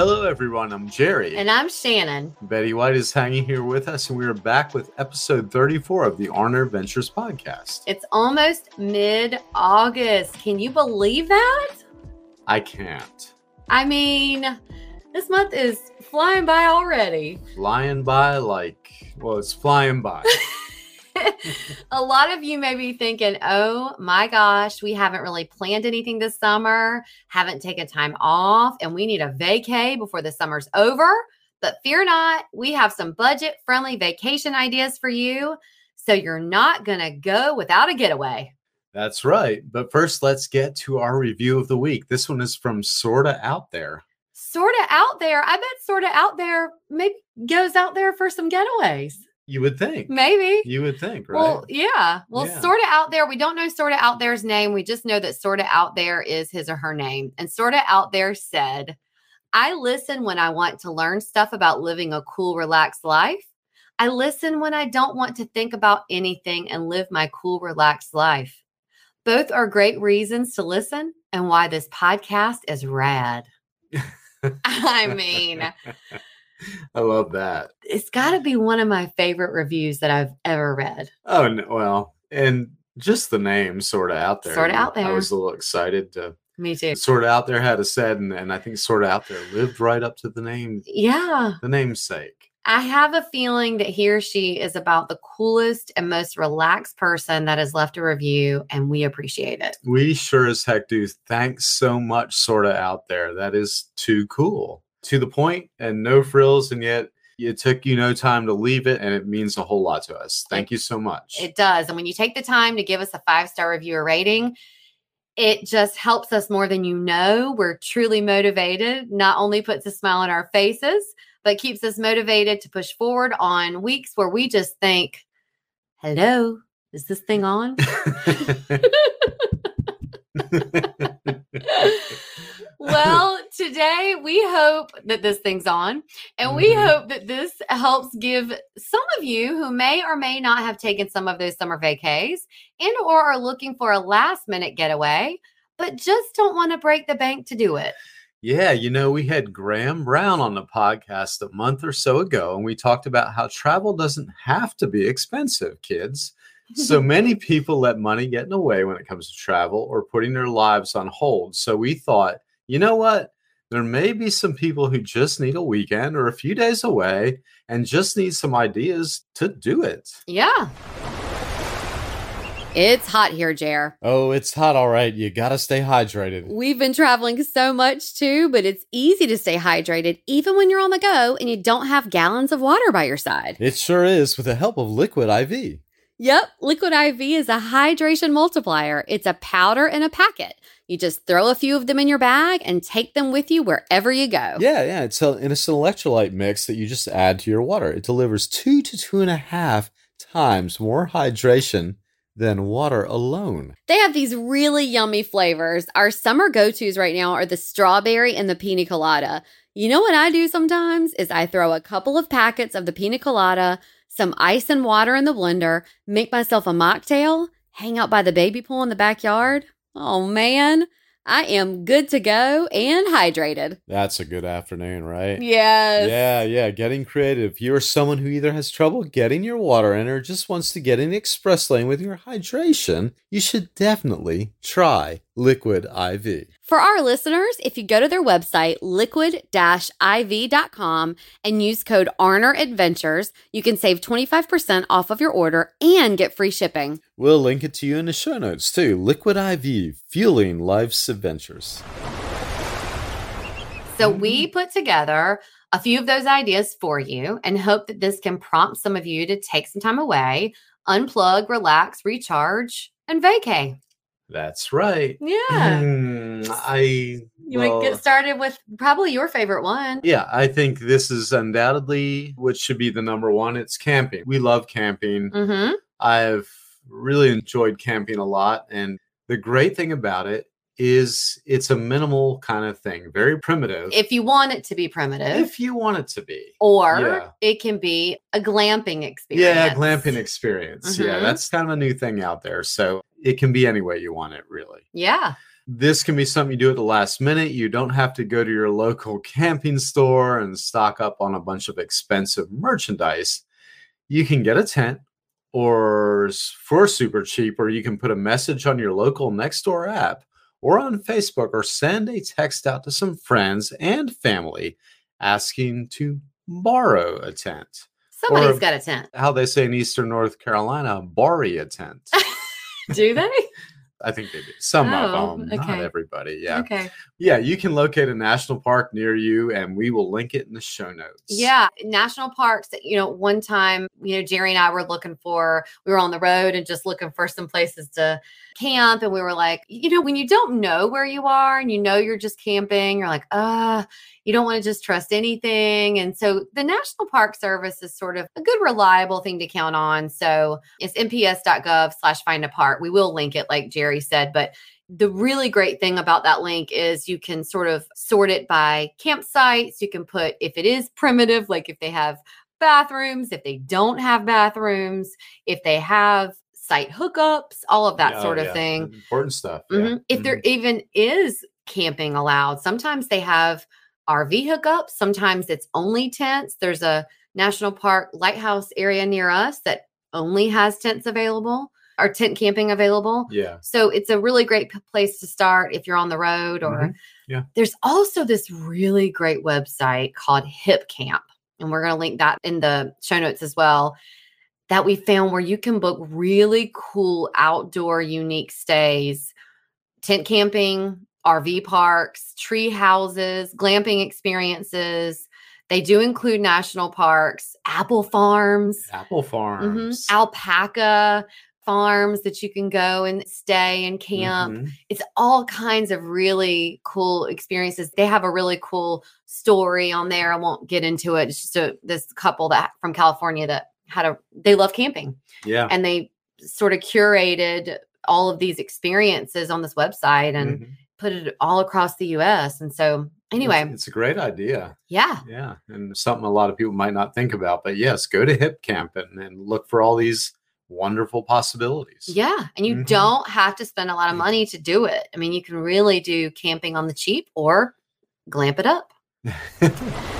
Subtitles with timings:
[0.00, 0.72] Hello, everyone.
[0.72, 1.36] I'm Jerry.
[1.36, 2.34] And I'm Shannon.
[2.40, 6.16] Betty White is hanging here with us, and we are back with episode 34 of
[6.16, 7.82] the Arner Adventures Podcast.
[7.86, 10.32] It's almost mid August.
[10.38, 11.74] Can you believe that?
[12.46, 13.34] I can't.
[13.68, 14.58] I mean,
[15.12, 17.38] this month is flying by already.
[17.54, 20.24] Flying by like, well, it's flying by.
[21.90, 26.18] a lot of you may be thinking, oh my gosh, we haven't really planned anything
[26.18, 31.10] this summer, haven't taken time off, and we need a vacay before the summer's over.
[31.60, 35.56] But fear not, we have some budget friendly vacation ideas for you.
[35.96, 38.54] So you're not going to go without a getaway.
[38.92, 39.62] That's right.
[39.70, 42.08] But first, let's get to our review of the week.
[42.08, 44.02] This one is from Sorta Out There.
[44.32, 45.42] Sort of out there.
[45.44, 47.14] I bet sort of out there maybe
[47.46, 49.14] goes out there for some getaways.
[49.50, 50.08] You would think.
[50.08, 50.62] Maybe.
[50.64, 51.36] You would think, right?
[51.40, 52.20] Well, yeah.
[52.28, 52.60] Well, Yeah.
[52.60, 53.26] sort of out there.
[53.26, 54.72] We don't know sort of out there's name.
[54.72, 57.32] We just know that sort of out there is his or her name.
[57.36, 58.96] And sort of out there said,
[59.52, 63.44] I listen when I want to learn stuff about living a cool, relaxed life.
[63.98, 68.14] I listen when I don't want to think about anything and live my cool, relaxed
[68.14, 68.56] life.
[69.24, 73.44] Both are great reasons to listen and why this podcast is rad.
[74.64, 75.72] I mean,
[76.94, 77.70] I love that.
[77.84, 81.10] it's got to be one of my favorite reviews that I've ever read.
[81.26, 84.54] Oh no, well, and just the name sort of out there.
[84.54, 85.06] Sorta Out there.
[85.06, 86.94] I was a little excited to Me too.
[86.96, 89.40] sort of out there had a said, and, and I think sort of out there
[89.52, 91.52] lived right up to the name, Yeah.
[91.62, 92.48] the namesake.
[92.66, 96.98] I have a feeling that he or she is about the coolest and most relaxed
[96.98, 99.78] person that has left a review, and we appreciate it.
[99.82, 101.06] We sure as heck do.
[101.26, 103.32] Thanks so much, sort of out there.
[103.34, 107.96] That is too cool, to the point, and no frills, and yet it took you
[107.96, 110.44] no time to leave it, and it means a whole lot to us.
[110.50, 111.36] Thank you so much.
[111.40, 111.88] It does.
[111.88, 114.56] And when you take the time to give us a five star review or rating,
[115.36, 117.54] it just helps us more than you know.
[117.56, 121.02] We're truly motivated, not only puts a smile on our faces,
[121.44, 125.24] but keeps us motivated to push forward on weeks where we just think,
[125.96, 126.58] hello,
[126.92, 127.76] is this thing on?
[132.80, 136.02] well, today we hope that this thing's on,
[136.38, 136.86] and we Mhm.
[136.86, 141.08] hope that this helps give some of you who may or may not have taken
[141.08, 142.40] some of those summer vacays
[142.80, 145.36] and or are looking for a last minute getaway,
[145.76, 147.94] but just don't want to break the bank to do it.
[148.42, 152.56] Yeah, you know, we had Graham Brown on the podcast a month or so ago,
[152.56, 156.32] and we talked about how travel doesn't have to be expensive, kids.
[156.74, 160.04] So many people let money get in the way when it comes to travel or
[160.04, 161.54] putting their lives on hold.
[161.54, 162.36] So we thought,
[162.70, 163.32] you know what?
[163.72, 167.38] There may be some people who just need a weekend or a few days away
[167.68, 170.08] and just need some ideas to do it.
[170.28, 170.68] yeah.
[172.72, 173.98] It's hot here, Jer.
[174.00, 175.12] Oh, it's hot, all right.
[175.12, 176.46] You got to stay hydrated.
[176.46, 180.80] We've been traveling so much too, but it's easy to stay hydrated even when you're
[180.80, 183.56] on the go and you don't have gallons of water by your side.
[183.58, 185.80] It sure is with the help of Liquid IV.
[186.22, 189.06] Yep, Liquid IV is a hydration multiplier.
[189.08, 190.52] It's a powder in a packet.
[190.86, 193.62] You just throw a few of them in your bag and take them with you
[193.62, 194.58] wherever you go.
[194.60, 195.02] Yeah, yeah.
[195.04, 197.90] It's, a, and it's an electrolyte mix that you just add to your water.
[197.90, 201.96] It delivers two to two and a half times more hydration
[202.36, 203.76] than water alone.
[203.88, 205.86] They have these really yummy flavors.
[205.94, 209.42] Our summer go tos right now are the strawberry and the pina colada.
[209.72, 212.92] You know what I do sometimes is I throw a couple of packets of the
[212.92, 213.78] pina colada,
[214.10, 218.32] some ice and water in the blender, make myself a mocktail, hang out by the
[218.32, 219.64] baby pool in the backyard.
[219.94, 220.86] Oh man,
[221.24, 223.78] I am good to go and hydrated.
[223.86, 225.40] That's a good afternoon, right?
[225.40, 226.08] Yes.
[226.08, 226.70] Yeah, yeah.
[226.70, 227.52] Getting creative.
[227.52, 230.72] If you are someone who either has trouble getting your water in or just wants
[230.72, 236.48] to get in the express lane with your hydration, you should definitely try Liquid IV.
[236.62, 239.46] For our listeners, if you go to their website, liquid-iv.com
[241.42, 246.36] and use code Arner Adventures, you can save 25% off of your order and get
[246.36, 247.00] free shipping.
[247.16, 249.02] We'll link it to you in the show notes too.
[249.02, 251.82] Liquid IV, fueling life's adventures.
[253.96, 255.40] So we put together
[255.72, 259.06] a few of those ideas for you and hope that this can prompt some of
[259.06, 260.52] you to take some time away,
[260.86, 263.78] unplug, relax, recharge, and vacay.
[264.30, 265.18] That's right.
[265.20, 265.80] Yeah.
[265.82, 266.78] Mm, I
[267.46, 270.00] You to get started with probably your favorite one.
[270.04, 273.56] Yeah, I think this is undoubtedly what should be the number one.
[273.56, 274.22] It's camping.
[274.26, 275.30] We love camping.
[275.30, 275.74] Mm-hmm.
[275.98, 276.48] I've
[276.88, 278.66] really enjoyed camping a lot.
[278.70, 278.98] And
[279.28, 280.46] the great thing about it
[280.78, 283.90] is it's a minimal kind of thing, very primitive.
[283.92, 286.54] If you want it to be primitive, if you want it to be.
[286.58, 287.28] or Yeah.
[287.42, 289.44] it can be a glamping experience.
[289.58, 290.98] Yeah, glamping experience.
[290.98, 291.20] Yeah, Mhm.
[291.22, 292.62] that's kind of a new thing out there.
[292.62, 294.80] So it can be any way you want it, really.
[294.92, 295.34] Yeah.
[295.66, 297.52] This can be something you do at the last minute.
[297.52, 301.40] You don't have to go to your local camping store and stock up on a
[301.40, 303.42] bunch of expensive merchandise.
[304.08, 305.00] You can get a tent
[305.52, 306.30] or
[306.64, 310.24] for super cheap, or you can put a message on your local Nextdoor app
[310.62, 314.76] or on Facebook or send a text out to some friends and family
[315.20, 317.86] asking to borrow a tent.
[318.10, 319.08] Somebody's Or- got a tent.
[319.14, 322.10] How they say in Eastern North Carolina, borry a tent.
[322.94, 323.30] Do they?
[324.02, 324.52] I think they do.
[324.58, 326.40] Some Oh, of them, not everybody.
[326.42, 326.60] Yeah.
[326.60, 326.90] Okay.
[327.18, 330.54] Yeah, you can locate a national park near you, and we will link it in
[330.54, 331.22] the show notes.
[331.28, 332.70] Yeah, national parks.
[332.82, 336.10] You know, one time, you know, Jerry and I were looking for, we were on
[336.10, 338.18] the road and just looking for some places to
[338.60, 339.02] camp.
[339.02, 341.80] And we were like, you know, when you don't know where you are and you
[341.80, 343.86] know you're just camping, you're like, ah,
[344.24, 345.98] you don't want to just trust anything.
[345.98, 349.76] And so the National Park Service is sort of a good, reliable thing to count
[349.76, 350.10] on.
[350.10, 352.80] So it's nps.gov slash find a park.
[352.80, 354.52] We will link it, like Jerry said, but
[354.88, 358.90] the really great thing about that link is you can sort of sort it by
[359.02, 359.80] campsites.
[359.80, 362.18] You can put if it is primitive, like if they have
[362.58, 365.12] bathrooms, if they don't have bathrooms,
[365.46, 366.34] if they have
[366.70, 368.82] site hookups, all of that Yeah, sort of yeah, thing.
[368.94, 369.62] Important stuff.
[369.70, 369.78] yeah.
[369.78, 370.04] Mhm.
[370.08, 373.66] If there even is camping allowed, sometimes they have
[374.08, 376.54] RV hookups, sometimes it's only tents.
[376.60, 379.82] There's a national park lighthouse area near us that
[380.12, 383.26] only has tents available or tent camping available.
[383.30, 383.58] Yeah.
[383.62, 386.78] So it's a really great p- place to start if you're on the road or
[386.82, 386.94] Mhm.
[387.28, 387.42] Yeah.
[387.56, 391.20] there's also this really great website called Hipcamp
[391.60, 393.94] and we're going to link that in the show notes as well
[394.70, 399.34] that we found where you can book really cool outdoor unique stays,
[400.00, 405.28] tent camping, RV parks, tree houses, glamping experiences.
[405.68, 410.06] They do include national parks, apple farms, Apple mhm, farms.
[410.10, 411.26] alpaca
[411.66, 414.52] farms that you can go and stay and camp.
[414.54, 414.70] Mhm.
[414.88, 417.90] It's all kinds of really cool experiences.
[417.96, 420.32] They have a really cool story on there.
[420.32, 421.28] I won't get into it.
[421.28, 425.68] It's just a, this couple that from California that had a they love camping Yeah.
[425.70, 427.76] and they sort of curated
[428.08, 430.68] all of these experiences on this website and Mhm.
[430.98, 432.60] put it all across the US.
[432.62, 434.76] And so anyway, it's, it's a great idea.
[434.88, 435.20] yeah.
[435.28, 435.56] Yeah.
[435.68, 437.62] And something a lot of people might not think about.
[437.62, 440.32] But yes, go to Hipcamp and, and look for all these
[440.68, 442.08] wonderful possibilities.
[442.08, 442.46] Yeah.
[442.56, 442.86] And you Mhm.
[442.86, 445.08] don't have to spend a lot of money to do it.
[445.14, 447.74] I mean, you can really do camping on the cheap or
[448.30, 448.92] glamp it up.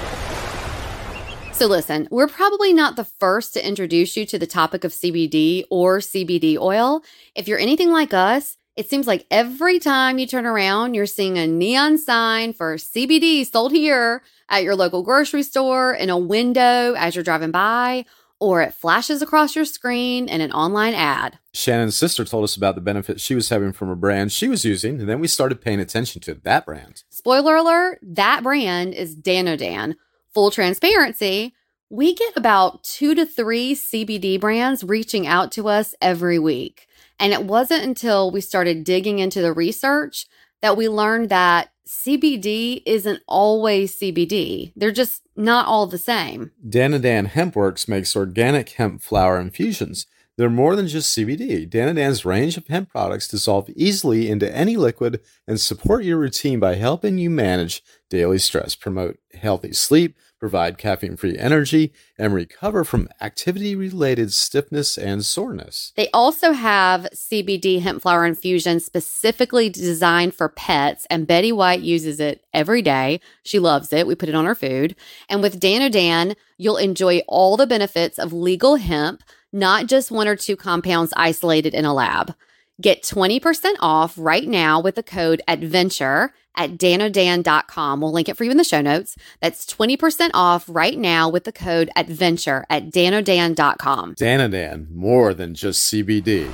[1.61, 5.65] So, listen, we're probably not the first to introduce you to the topic of CBD
[5.69, 7.05] or CBD oil.
[7.35, 11.37] If you're anything like us, it seems like every time you turn around, you're seeing
[11.37, 16.95] a neon sign for CBD sold here at your local grocery store, in a window
[16.95, 18.07] as you're driving by,
[18.39, 21.39] or it flashes across your screen in an online ad.
[21.53, 24.65] Shannon's sister told us about the benefits she was having from a brand she was
[24.65, 27.03] using, and then we started paying attention to that brand.
[27.11, 29.97] Spoiler alert, that brand is Danodan.
[30.33, 31.55] Full transparency,
[31.89, 36.87] we get about two to three CBD brands reaching out to us every week.
[37.19, 40.27] And it wasn't until we started digging into the research
[40.63, 44.73] that we learned that CBD isn't always CBD.
[44.77, 46.53] They're just not all the same.
[46.67, 50.07] Danodan Hempworks makes organic hemp flower infusions.
[50.41, 51.69] They're more than just CBD.
[51.69, 56.77] Danodan's range of hemp products dissolve easily into any liquid and support your routine by
[56.77, 63.11] helping you manage daily stress, promote healthy sleep, provide caffeine free energy, and recover from
[63.21, 65.93] activity related stiffness and soreness.
[65.95, 72.19] They also have CBD hemp flower infusion specifically designed for pets, and Betty White uses
[72.19, 73.21] it every day.
[73.43, 74.07] She loves it.
[74.07, 74.97] We put it on her food.
[75.29, 80.37] And with Danodan, you'll enjoy all the benefits of legal hemp, not just one or
[80.37, 82.35] two compounds isolated in a lab.
[82.81, 88.01] Get 20% off right now with the code ADVENTURE at danodan.com.
[88.01, 89.17] We'll link it for you in the show notes.
[89.41, 94.15] That's 20% off right now with the code ADVENTURE at danodan.com.
[94.15, 96.51] Danodan, more than just CBD.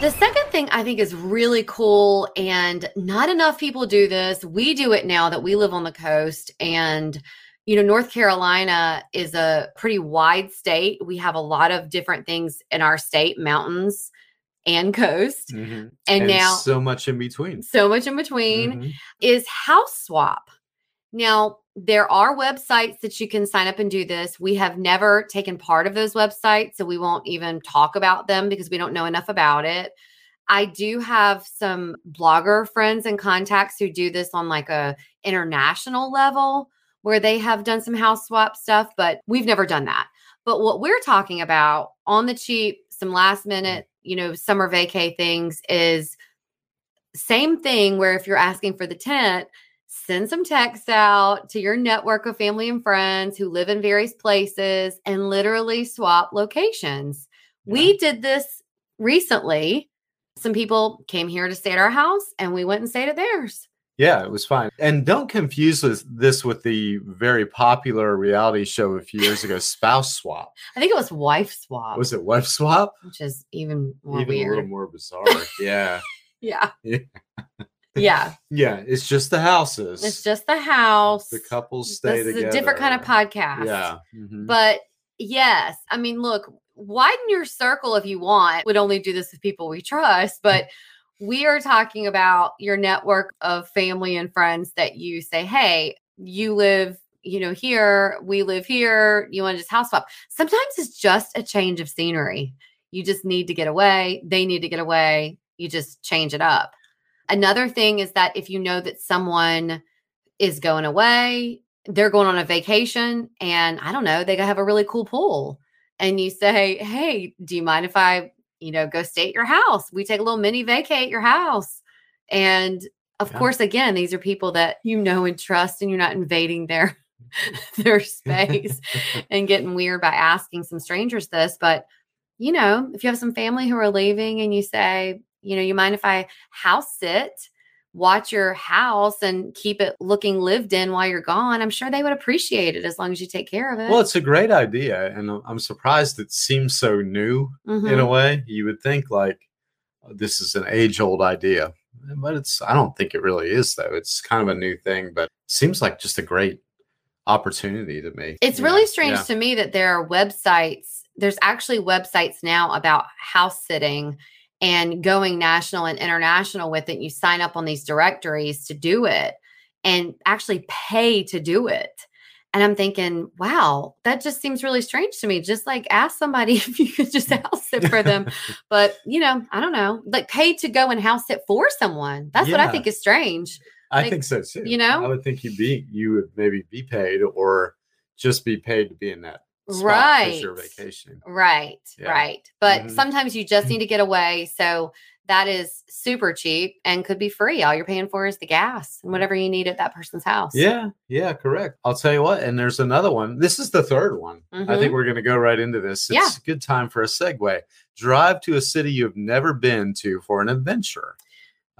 [0.00, 4.44] The second thing I think is really cool, and not enough people do this.
[4.44, 6.50] We do it now that we live on the coast.
[6.60, 7.20] And,
[7.66, 11.04] you know, North Carolina is a pretty wide state.
[11.04, 14.10] We have a lot of different things in our state mountains
[14.66, 15.50] and coast.
[15.52, 15.90] Mhm.
[16.08, 17.62] And, now, so much in between.
[17.62, 18.92] so much in between Mhm.
[19.20, 20.50] is House Swap.
[21.12, 24.38] Now, there are websites that you can sign up and do this.
[24.38, 28.48] We have never taken part of those websites, so we won't even talk about them
[28.48, 29.92] because we don't know enough about it.
[30.48, 36.10] I do have some blogger friends and contacts who do this on like a international
[36.12, 36.70] level
[37.04, 40.08] where they have done some house swap stuff, but we've never done that.
[40.46, 45.14] But what we're talking about on the cheap, some last minute, you know, summer vacay
[45.14, 46.16] things is
[47.14, 49.48] same thing where if you're asking for the tent,
[49.86, 54.14] send some texts out to your network of family and friends who live in various
[54.14, 57.28] places and literally swap locations.
[57.66, 58.62] We did this
[58.98, 59.90] recently.
[60.38, 63.16] Some people came here to stay at our house and we went and stayed at
[63.16, 63.68] theirs.
[63.96, 64.70] Yeah, it was fine.
[64.80, 69.58] And don't confuse this, this with the very popular reality show a few years ago,
[69.60, 70.52] Spouse Swap.
[70.76, 72.92] I think it was wife swap, Was it Wife Swap?
[73.04, 75.24] which is even more Even a little more bizarre.
[75.60, 76.00] yeah.
[76.40, 76.70] yeah.
[76.82, 76.98] Yeah.
[77.94, 78.34] yeah.
[78.50, 78.82] Yeah.
[78.86, 80.02] It's just the houses.
[80.02, 81.28] It's just the house.
[81.28, 82.48] the couples stay this together.
[82.48, 83.66] is a different kind of podcast.
[83.66, 83.98] Yeah.
[84.14, 84.46] mhm.
[84.46, 84.80] But
[85.18, 88.66] yes, I mean, look, widen your circle if you want.
[88.66, 90.64] Would only do this with people we trust, but
[91.20, 96.54] we are talking about your network of family and friends that you say, hey, you
[96.54, 100.06] live, you know, here, we live here, you want to just house swap.
[100.28, 102.54] Sometimes it's just a change of scenery.
[102.90, 104.22] You just need to get away.
[104.24, 105.38] They need to get away.
[105.56, 106.72] You just change it up.
[107.28, 109.82] Another thing is that if you know that someone
[110.38, 114.64] is going away, they're going on a vacation, and I don't know, they have a
[114.64, 115.60] really cool pool.
[115.98, 118.32] And you say, Hey, do you mind if I,
[118.64, 119.92] you know, go stay at your house?
[119.92, 121.82] We take a little mini vacay at your house.
[122.30, 122.82] And
[123.20, 123.38] of Yeah.
[123.38, 126.96] course, again, these are people that you know and trust, and you're not invading their
[127.78, 128.80] their space
[129.30, 131.56] and getting weird by asking some strangers this.
[131.60, 131.86] But
[132.38, 135.62] you know, if you have some family who are leaving and you say, you know,
[135.62, 137.32] you mind if I house sit,
[137.94, 142.02] watch your house and keep it looking lived in while you're gone, I'm sure they
[142.02, 143.88] would appreciate it as long as you take care of it.
[143.88, 145.16] Well, it's a great idea.
[145.16, 148.00] And I'm- surprised it seems so new in Mhm.
[148.00, 148.42] a way.
[148.46, 149.38] You would think like
[150.10, 151.72] this is an age old idea,
[152.16, 153.90] but it's, I don't think it really is, though.
[153.94, 156.60] It's kind of a new thing, but seems like just a great
[157.26, 158.36] opportunity to me.
[158.42, 159.22] It's you really strange Yeah.
[159.24, 161.02] to me that there are websites.
[161.16, 164.18] There's actually websites now about house sitting
[164.64, 166.98] and going national and international with it.
[166.98, 169.34] You sign up on these directories to do it
[169.84, 171.90] and actually pay to do it.
[172.54, 175.42] And I'm thinking, wow, that just seems really strange to me.
[175.42, 178.26] Just like ask somebody if you could just house it for them.
[178.70, 182.30] But, you know, I don't know, like pay to go and house it for someone.
[182.32, 183.60] That's what I think is strange.
[183.90, 184.62] I like, think so too.
[184.64, 185.04] you know?
[185.04, 187.74] I would think you'd be, you would maybe be paid or
[188.16, 190.40] just be paid to be in that Right.
[190.40, 191.20] you're vacationing.
[191.26, 192.10] Right, Yeah.
[192.10, 192.50] right.
[192.60, 192.90] But Mhm.
[192.90, 193.80] sometimes you just need mm.
[193.80, 194.50] to get away.
[194.54, 194.92] So
[195.26, 197.62] that is super cheap and could be free.
[197.62, 200.52] All you're paying for is the gas and whatever you need at that person's house.
[200.54, 201.78] Yeah, yeah, correct.
[201.84, 203.38] I'll tell you what, and there's another one.
[203.38, 204.42] This is the third one.
[204.52, 204.92] I think mm-hmm.
[204.92, 206.10] we're going to go right into this.
[206.10, 206.28] It's Yeah.
[206.28, 207.60] a good time for a segue.
[207.96, 211.16] Drive to a city you've never been to for an adventure.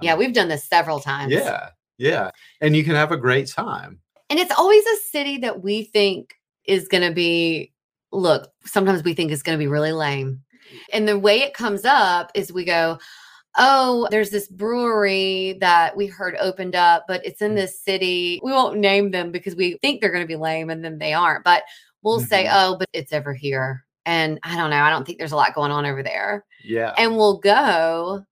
[0.01, 1.31] Yeah, um, we've done this several times.
[1.31, 2.31] Yeah, yeah.
[2.61, 3.99] And you can have a great time.
[4.29, 7.71] And it's always a city that we think is going to be,
[8.15, 10.41] look, sometimes we think it's going to be really lame.
[10.93, 12.97] And the way it comes up is we go,
[13.57, 18.39] oh, there's this brewery that we heard opened up, but it's in this city.
[18.43, 21.13] We won't name them because we think they're going to be lame and then they
[21.13, 21.43] aren't.
[21.43, 21.63] But
[22.01, 22.51] we'll say, Mhm.
[22.53, 23.85] oh, but it's over here.
[24.05, 24.81] And I don't know.
[24.81, 26.45] I don't think there's a lot going on over there.
[26.63, 26.93] Yeah.
[26.97, 28.23] And we'll go.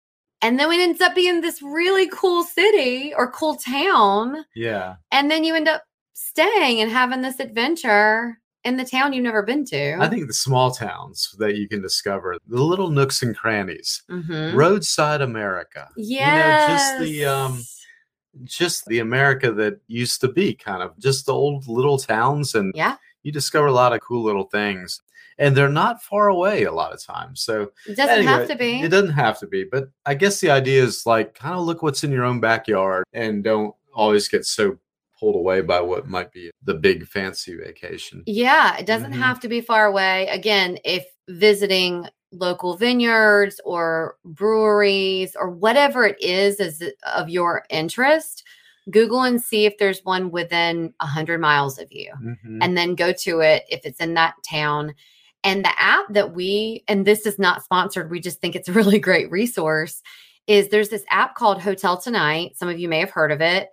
[0.42, 4.44] And then it ends up being this really cool city or cool town.
[4.56, 4.96] yeah.
[5.12, 9.44] And then you end up staying and having this adventure in the town you've never
[9.44, 9.98] been to.
[10.00, 14.56] I think the small towns that you can discover, the little nooks and crannies, Mhm.
[14.56, 15.90] roadside America.
[15.98, 16.28] Yes.
[16.28, 17.64] You know, just the um
[18.46, 22.72] just the America that used to be kind of just the old little towns and
[22.76, 22.96] Yeah.
[23.22, 25.02] you discover a lot of cool little things.
[25.38, 27.42] And they're not far away a lot of times.
[27.42, 28.82] So It doesn't have to be.
[28.82, 31.82] It doesn't have to be, but I guess the idea is like kind of look
[31.84, 34.78] what's in your own backyard and don't always get so
[35.24, 38.24] pulled away by what might be the big fancy vacation.
[38.26, 39.22] Yeah, it doesn't Mhm.
[39.22, 40.28] have to be far away.
[40.28, 46.84] Again, if visiting local vineyards or breweries or whatever it is is
[47.16, 48.44] of your interest
[48.92, 52.58] google and see if there's one within 100 miles of you Mhm.
[52.62, 54.94] and then go to it if it's in that town
[55.44, 58.74] and the app that we and this is not sponsored we just think it's a
[58.74, 60.02] really great resource
[60.48, 63.70] is there's this app called hotel tonight some of you may have heard of it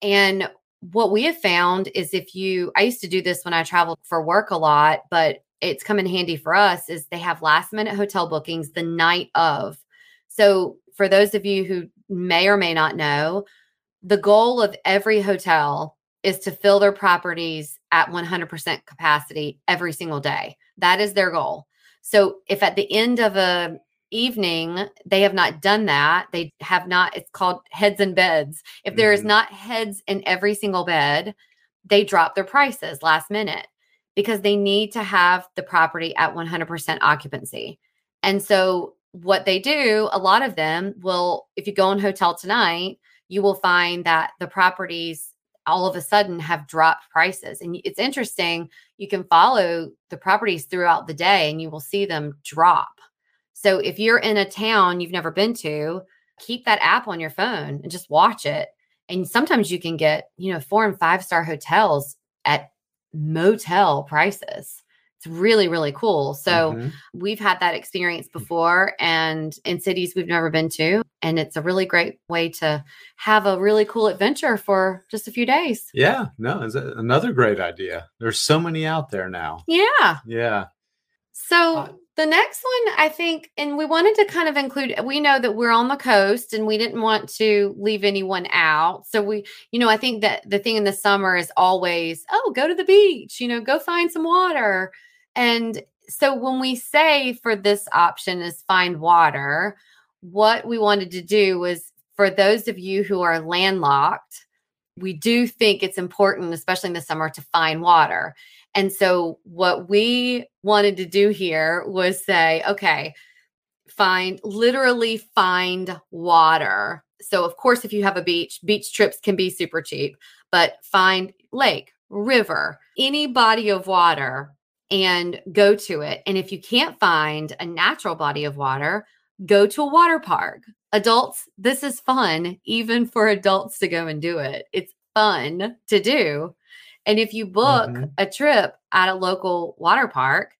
[0.00, 0.48] and
[0.92, 3.98] what we have found is if you i used to do this when i traveled
[4.02, 7.72] for work a lot but it's come in handy for us is they have last
[7.72, 9.78] minute hotel bookings the night of.
[10.28, 13.44] So for those of you who may or may not know
[14.02, 20.20] the goal of every hotel is to fill their properties at 100% capacity every single
[20.20, 20.56] day.
[20.78, 21.66] That is their goal.
[22.02, 23.78] So if at the end of a
[24.10, 26.28] evening they have not done that.
[26.32, 28.62] They have not it's called heads and beds.
[28.84, 29.26] If there is Mhm.
[29.26, 31.34] not heads in every single bed
[31.84, 33.66] they drop their prices last minute
[34.16, 37.78] because they need to have the property at 100% occupancy.
[38.22, 42.34] And so what they do a lot of them will if you go on hotel
[42.34, 42.98] tonight
[43.28, 45.32] you will find that the properties
[45.66, 47.60] all of a sudden have dropped prices.
[47.60, 52.06] And it's interesting you can follow the properties throughout the day and you will see
[52.06, 52.95] them drop
[53.58, 56.02] so if you're in a town you've never been to,
[56.38, 58.68] keep that app on your phone and just watch it.
[59.08, 62.70] And sometimes you can get, you know, four and five star hotels at
[63.14, 64.82] motel prices.
[65.16, 66.34] It's really, really cool.
[66.34, 66.92] So Mhm.
[67.14, 71.02] we've had that experience before and in cities we've never been to.
[71.22, 72.84] And it's a really great way to
[73.16, 75.88] have a really cool adventure for just a few days.
[75.94, 78.08] yeah, no, it's a- another great idea.
[78.20, 79.64] There's so many out there now.
[79.66, 80.18] Yeah.
[80.26, 80.66] Yeah.
[81.32, 85.38] So the next one, I think, and we wanted to kind of include, we know
[85.38, 89.06] that we're on the coast and we didn't want to leave anyone out.
[89.06, 92.52] So we, you know, I think that the thing in the summer is always, oh,
[92.56, 94.92] go to the beach, you know, go find some water.
[95.34, 99.76] And so when we say for this option is find water,
[100.20, 104.46] what we wanted to do was for those of you who are landlocked,
[104.98, 108.34] we do think it's important, especially in the summer, to find water.
[108.76, 113.14] And so, what we wanted to do here was say, okay,
[113.88, 117.02] find literally find water.
[117.22, 120.16] So, of course, if you have a beach, beach trips can be super cheap,
[120.52, 124.52] but find lake, river, any body of water
[124.90, 126.22] and go to it.
[126.26, 129.06] And if you can't find a natural body of water,
[129.44, 130.62] go to a water park.
[130.92, 134.66] Adults, this is fun, even for adults to go and do it.
[134.72, 136.54] It's fun to do.
[137.06, 138.10] And if you book Mhm.
[138.18, 140.52] a trip at a local water park,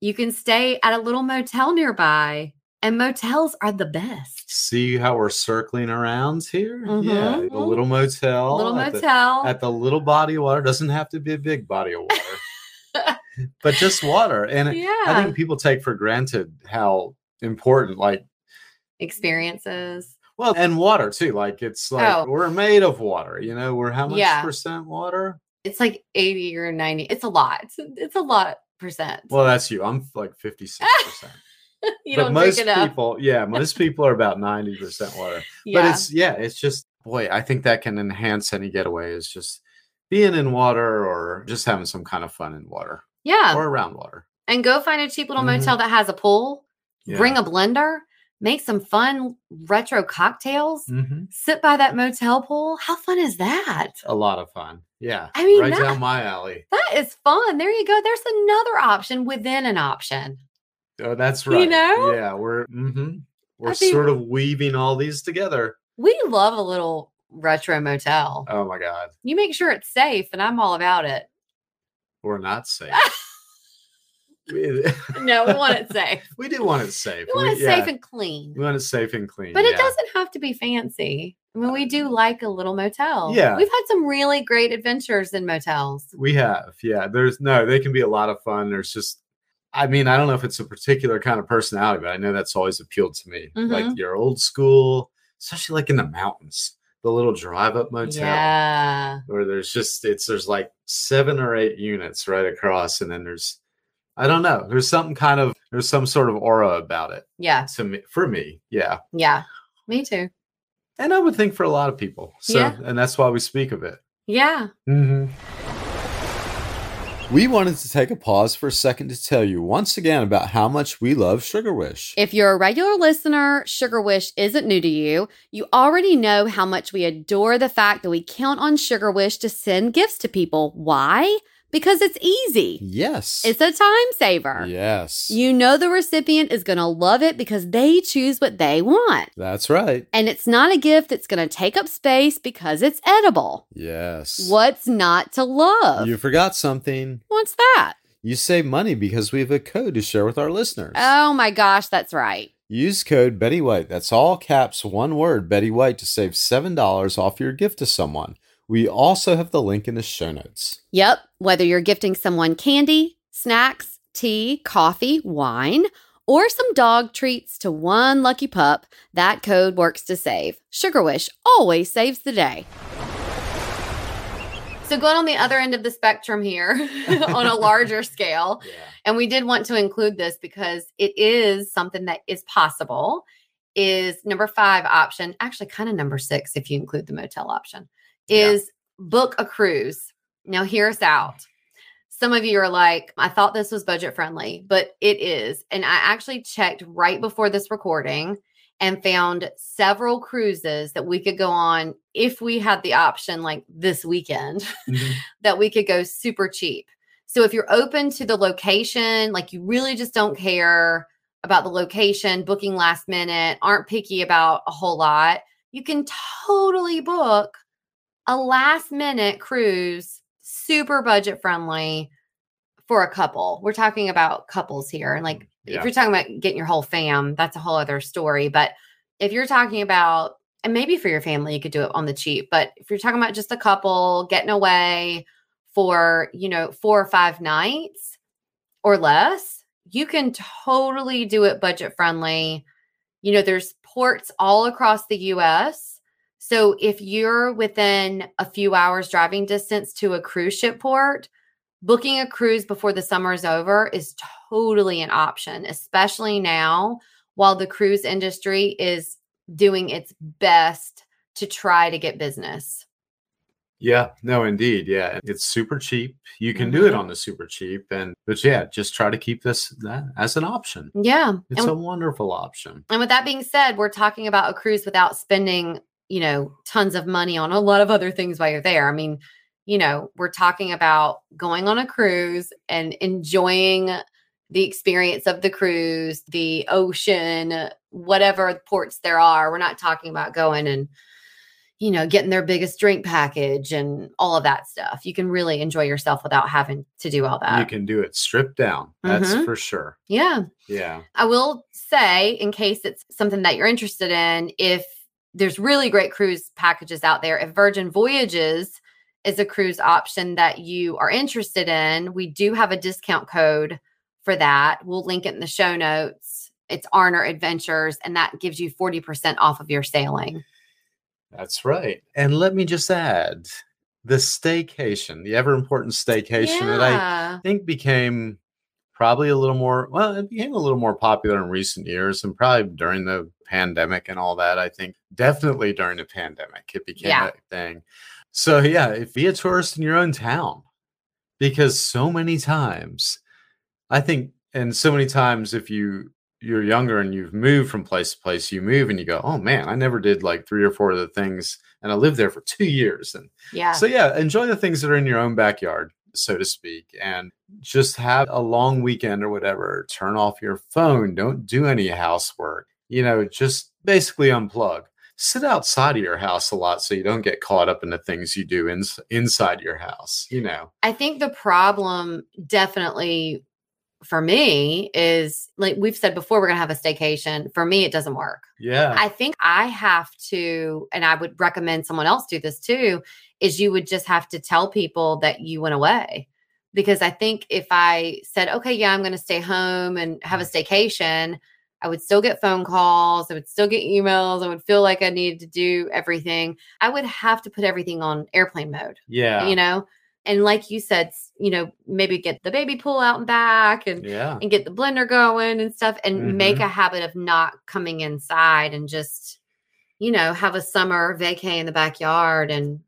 [0.00, 2.52] you can stay at a little motel nearby.
[2.82, 4.50] And motels are the best.
[4.50, 6.80] See how we're circling around here?
[6.84, 7.50] Yeah, Mhm.
[7.50, 8.56] the little motel.
[8.58, 9.46] little at the- motel.
[9.46, 12.38] at the little body of water doesn't have to be a big body of water
[13.62, 18.24] but just water and i think people take for granted how important like
[19.00, 20.16] Experiences.
[20.38, 22.26] well and water too like it's like Oh.
[22.28, 24.42] we're made of water you know we're how much Yeah.
[24.42, 27.04] percent water It's like 80 or 90.
[27.04, 27.60] It's a lot.
[27.64, 29.22] It's, it's a lot percent.
[29.30, 31.32] well that's you i'm like 56 percent
[32.04, 35.80] you but don't most people yeah most people are about 90 percent water yeah.
[35.80, 39.62] but it's yeah it's just boy i think that can enhance any getaway is just
[40.10, 43.54] being in water or just having some kind of fun in water yeah.
[43.54, 45.58] or around water and go find a cheap little Mhm.
[45.58, 46.66] motel that has a pool.
[47.06, 47.98] Bring a blender.
[48.44, 50.84] Make some fun retro cocktails.
[50.86, 51.32] Mhm.
[51.32, 52.76] Sit by that motel pool.
[52.76, 53.92] How fun is that?
[54.04, 57.56] a lot of fun yeah I mean, right that- down my alley That is fun.
[57.58, 57.98] There you go.
[58.04, 60.38] There's another option within an option.
[61.02, 61.60] Oh, that's right.
[61.60, 62.12] You know?
[62.12, 63.18] Yeah, we're mm-hmm.
[63.58, 65.76] we're I sort of weaving all these together.
[65.96, 68.44] We love a little retro motel.
[68.48, 71.24] Oh my god, You make sure it's safe, and I'm all about it.
[72.22, 72.92] we're not safe.
[74.52, 74.84] we,
[75.22, 76.22] No, we want it safe.
[76.38, 77.26] we do want it safe.
[77.34, 78.54] We want it yeah, safe and clean.
[78.56, 79.52] we want it safe and clean.
[79.52, 81.36] But it doesn't have to be fancy.
[81.54, 83.32] I mean, we do like a little motel.
[83.34, 83.56] Yeah.
[83.56, 86.06] We've had some really great adventures in motels.
[86.18, 87.06] We have, yeah.
[87.06, 88.70] There's no, they can be a lot of fun.
[88.70, 89.20] There's just,
[89.72, 92.32] I mean, I don't know if it's a particular kind of personality, but I know
[92.32, 93.50] that's always appealed to me.
[93.56, 93.72] Mm-hmm.
[93.72, 98.24] Like your old school, especially like in the mountains, the little drive up motel.
[98.24, 99.20] Yeah.
[99.26, 103.60] where there's just it's there's like seven or eight units right across and then there's
[104.16, 107.66] i don't know there's something kind of there's some sort of aura about it Yeah.
[107.76, 109.42] to me for me yeah Yeah.
[109.88, 110.28] Me too.
[110.98, 112.76] and i would think for a lot of people so Yeah.
[112.84, 113.96] and that's why we speak of it
[114.26, 114.68] Yeah.
[114.88, 115.26] mm-hmm.
[117.34, 120.50] we wanted to take a pause for a second to tell you once again about
[120.50, 125.28] how much we love Sugarwish If you're a regular listener, Sugarwish isn't new to you.
[125.50, 129.48] You already know how much we adore the fact that we count on Sugarwish to
[129.48, 130.72] send gifts to people.
[130.76, 131.38] Why?
[131.74, 132.78] Because it's easy.
[132.80, 133.42] Yes.
[133.44, 134.64] It's a time saver.
[134.66, 135.28] yes.
[135.28, 139.30] You know the recipient is going to love it because they choose what they want.
[139.36, 140.06] That's right.
[140.12, 143.66] And it's not a gift that's going to take up space because it's edible.
[143.74, 144.46] Yes.
[144.48, 146.06] What's not to love?
[146.06, 147.20] You forgot something.
[147.26, 147.94] What's that?
[148.22, 150.94] You save money because we have a code to share with our listeners.
[150.96, 152.52] Oh my gosh, that's right.
[152.68, 153.88] Use code Betty White.
[153.88, 158.36] That's all caps, one word, Betty White, to save $7 off your gift to someone.
[158.68, 160.80] We also have the link in the show notes.
[160.92, 161.18] Yep.
[161.38, 165.84] Whether you're gifting someone candy, snacks, tea, coffee, wine,
[166.26, 170.58] or some dog treats to one lucky pup, that code works to save.
[170.72, 172.64] Sugarwish always saves the day.
[174.84, 176.88] So, going on the other end of the spectrum here
[177.28, 178.62] on a larger scale,
[179.04, 183.24] and we did want to include this because it is something that is possible,
[183.74, 187.88] is number five option, actually, kind of number six if you include the motel option,
[188.28, 188.50] Yeah.
[188.50, 190.12] is book a cruise.
[190.44, 191.46] Now, hear us out.
[192.10, 195.64] Some of you are like, I thought this was budget friendly, but it is.
[195.70, 198.36] And I actually checked right before this recording
[198.80, 203.64] and found several cruises that we could go on if we had the option, like
[203.68, 205.12] this weekend, Mhm.
[205.42, 206.86] that we could go super cheap.
[207.26, 211.08] So if you're open to the location, like you really just don't care
[211.42, 215.40] about the location, booking last minute, aren't picky about a whole lot,
[215.72, 216.04] you can
[216.46, 217.56] totally book
[218.26, 222.10] a last minute cruise, super budget friendly
[222.88, 223.60] for a couple.
[223.62, 225.14] We're talking about couples here.
[225.14, 225.78] And like Yeah.
[225.78, 228.48] if you're talking about getting your whole fam, that's a whole other story.
[228.48, 228.72] But
[229.18, 232.12] if you're talking about, and maybe for your family, you could do it on the
[232.14, 235.26] cheap, but if you're talking about just a couple getting away
[235.74, 238.18] for, you know, four or five nights
[238.82, 242.64] or less, you can totally do it budget friendly.
[243.22, 245.93] You know, there's ports all across the US.
[246.46, 251.26] So if you're within a few hours driving distance to a cruise ship port,
[251.80, 254.14] booking a cruise before the summer is over is
[254.50, 257.00] totally an option, especially now
[257.36, 259.16] while the cruise industry is
[259.54, 262.84] doing its best to try to get business.
[263.78, 264.86] Yeah, no, indeed.
[264.86, 266.14] Yeah, it's super cheap.
[266.40, 266.98] You can do it Mhm.
[266.98, 270.44] on the super cheap, and but yeah, just try to keep this that as an
[270.44, 270.90] option.
[270.94, 271.38] Yeah.
[271.48, 272.84] It's And, a wonderful option.
[272.90, 276.94] and with that being said, we're talking about a cruise without spending, you know, tons
[276.94, 278.88] of money on a lot of other things while you're there.
[278.88, 279.18] I mean,
[279.66, 283.90] you know, we're talking about going on a cruise and enjoying
[284.50, 289.50] the experience of the cruise, the ocean, whatever ports there are.
[289.50, 290.88] We're not talking about going and,
[291.78, 295.00] you know, getting their biggest drink package and all of that stuff.
[295.04, 297.58] You can really enjoy yourself without having to do all that.
[297.60, 298.92] you can do it stripped down.
[299.02, 299.44] That's Mhm.
[299.46, 299.96] for sure.
[300.06, 300.42] yeah.
[300.68, 301.00] Yeah.
[301.14, 304.84] I will say, in case it's something that you're interested in, if
[305.34, 308.80] there's really great cruise packages out there, if Virgin Voyages
[309.24, 313.80] is a cruise option that you are interested in, we do have a discount code
[314.22, 314.84] for that.
[314.84, 316.50] We'll link it in the show notes.
[316.68, 320.44] It's Arner Adventures, and that gives you 40% off of your sailing.
[321.30, 322.02] That's right.
[322.14, 323.48] And let me just add
[324.04, 328.38] the staycation, the ever important staycation that I think became
[328.94, 332.36] probably a little more well it became a little more popular in recent years and
[332.36, 337.10] probably during the pandemic and all that i think definitely during the pandemic it became
[337.10, 337.28] Yeah.
[337.28, 337.82] a thing
[338.32, 340.62] so yeah if be a tourist in your own town
[341.38, 343.18] because so many times
[343.90, 348.12] i think and so many times if you you're younger and you've moved from place
[348.14, 350.70] to place you move and you go oh man i never did like three or
[350.70, 353.72] four of the things and i lived there for two years and Yeah.
[353.72, 357.32] so yeah, enjoy the things that are in your own backyard, so to speak, and
[357.60, 359.86] just have a long weekend or whatever.
[359.90, 361.14] Turn off your phone.
[361.14, 362.68] Don't do any housework.
[362.88, 364.82] You know, just basically unplug.
[365.16, 367.98] Sit outside of your house a lot so you don't get caught up in the
[367.98, 370.26] things you do in, inside your house.
[370.28, 373.44] You know, I think the problem definitely
[374.04, 377.52] for me is like we've said before, we're going to have a staycation.
[377.54, 378.44] For me, it doesn't work.
[378.58, 383.02] yeah, I think I have to, and I would recommend someone else do this too,
[383.40, 386.28] is you would just have to tell people that you went away.
[386.72, 390.40] Because I think if I said, okay, yeah, I'm going to stay home and have
[390.40, 391.38] a staycation,
[391.80, 393.30] I would still get phone calls.
[393.30, 394.42] I would still get emails.
[394.42, 396.56] I would feel like I needed to do everything.
[396.80, 399.86] I would have to put everything on airplane mode, yeah, you know?
[400.26, 404.04] And like you said, you know, maybe get the baby pool out and back and
[404.04, 406.64] yeah, and get the blender going and stuff and make Mhm.
[406.64, 409.38] a habit of not coming inside and just
[409.98, 412.80] you know have a summer vacay in the backyard and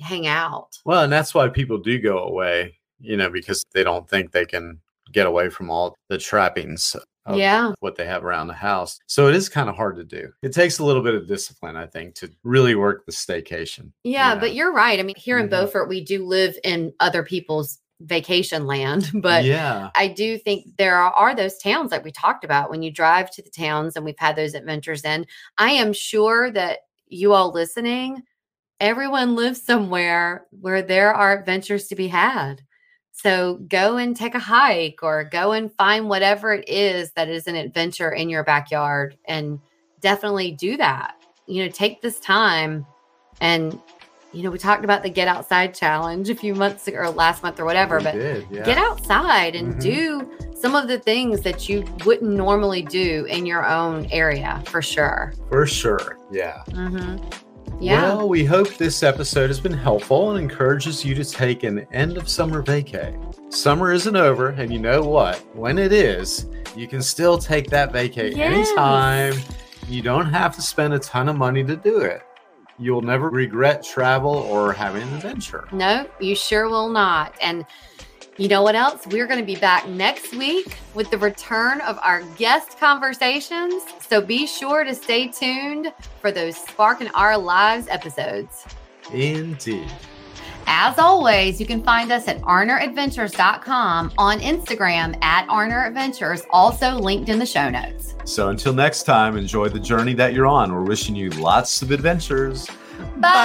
[0.00, 2.78] hang out Well, and that's why people do go away.
[3.00, 4.80] You know, because they don't think they can
[5.12, 6.96] get away from all the trappings
[7.32, 8.98] yeah what they have around the house.
[9.06, 10.30] So it is kind of hard to do.
[10.42, 13.92] It takes a little bit of discipline, I think, to really work the staycation.
[14.04, 15.50] yeah but you're right i mean here in Mhm.
[15.50, 20.96] beaufort we do live in other people's vacation land, but yeah, I do think there
[20.96, 24.04] are, are those towns like we talked about when you drive to the towns and
[24.04, 25.24] we've had those adventures in.
[25.58, 28.22] I am sure that you all listening,
[28.80, 32.62] everyone lives somewhere where there are adventures to be had.
[33.16, 37.46] So go and take a hike or go and find whatever it is that is
[37.46, 39.60] an adventure in your backyard and
[40.00, 41.14] definitely do that.
[41.46, 42.84] You know, take this time
[43.40, 43.80] and
[44.32, 47.44] you know, we talked about the get outside challenge a few months ago or last
[47.44, 48.64] month or whatever, we but did, yeah.
[48.64, 49.80] get outside and Mhm.
[49.80, 54.82] do some of the things that you wouldn't normally do in your own area for
[54.82, 55.32] sure.
[55.48, 56.18] for sure.
[56.32, 56.62] Yeah.
[56.72, 57.16] hmm
[57.80, 58.14] Yeah.
[58.16, 62.16] Well, we hope this episode has been helpful and encourages you to take an end
[62.16, 63.12] of summer vacay.
[63.52, 65.38] Summer isn't over, and you know what?
[65.54, 68.68] When it is, you can still take that vacay Yes.
[68.68, 69.34] anytime.
[69.88, 72.22] You don't have to spend a ton of money to do it.
[72.78, 75.68] You'll never regret travel or having an adventure.
[75.70, 77.34] No, you sure will not.
[77.42, 77.66] And
[78.36, 79.06] you know what else?
[79.06, 83.82] We're going to be back next week with the return of our guest conversations.
[84.00, 88.66] So be sure to stay tuned for those Sparking Our Lives episodes.
[89.12, 89.90] Indeed.
[90.66, 97.28] As always, you can find us at arneradventures.com on Instagram at Arner Adventures, also linked
[97.28, 98.14] in the show notes.
[98.24, 100.72] So until next time, enjoy the journey that you're on.
[100.72, 102.66] We're wishing you lots of adventures.
[103.18, 103.44] Bye.